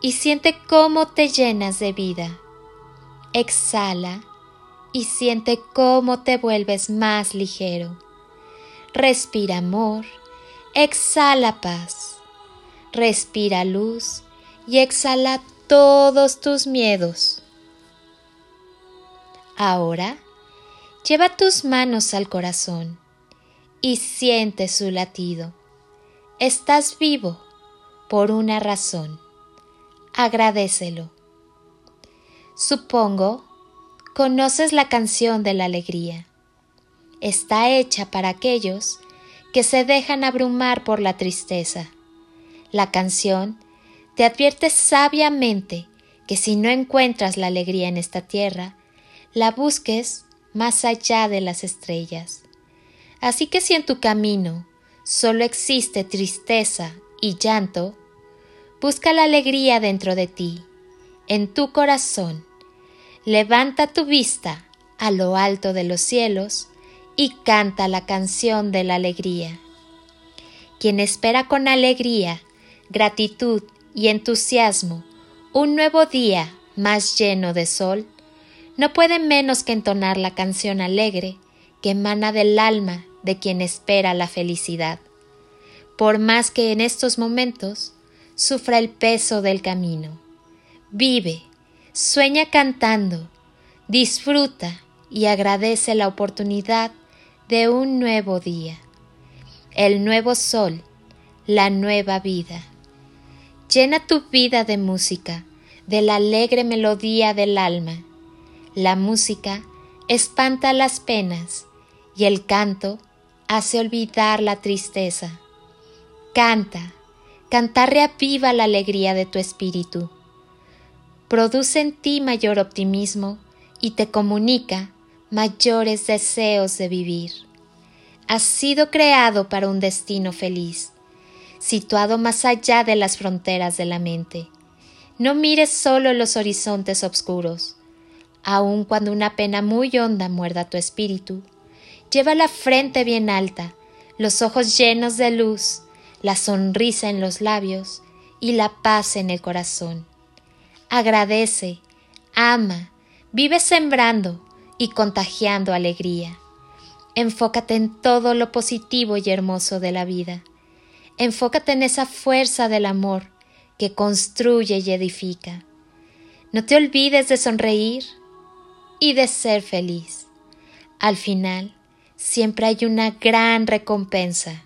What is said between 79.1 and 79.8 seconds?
menos que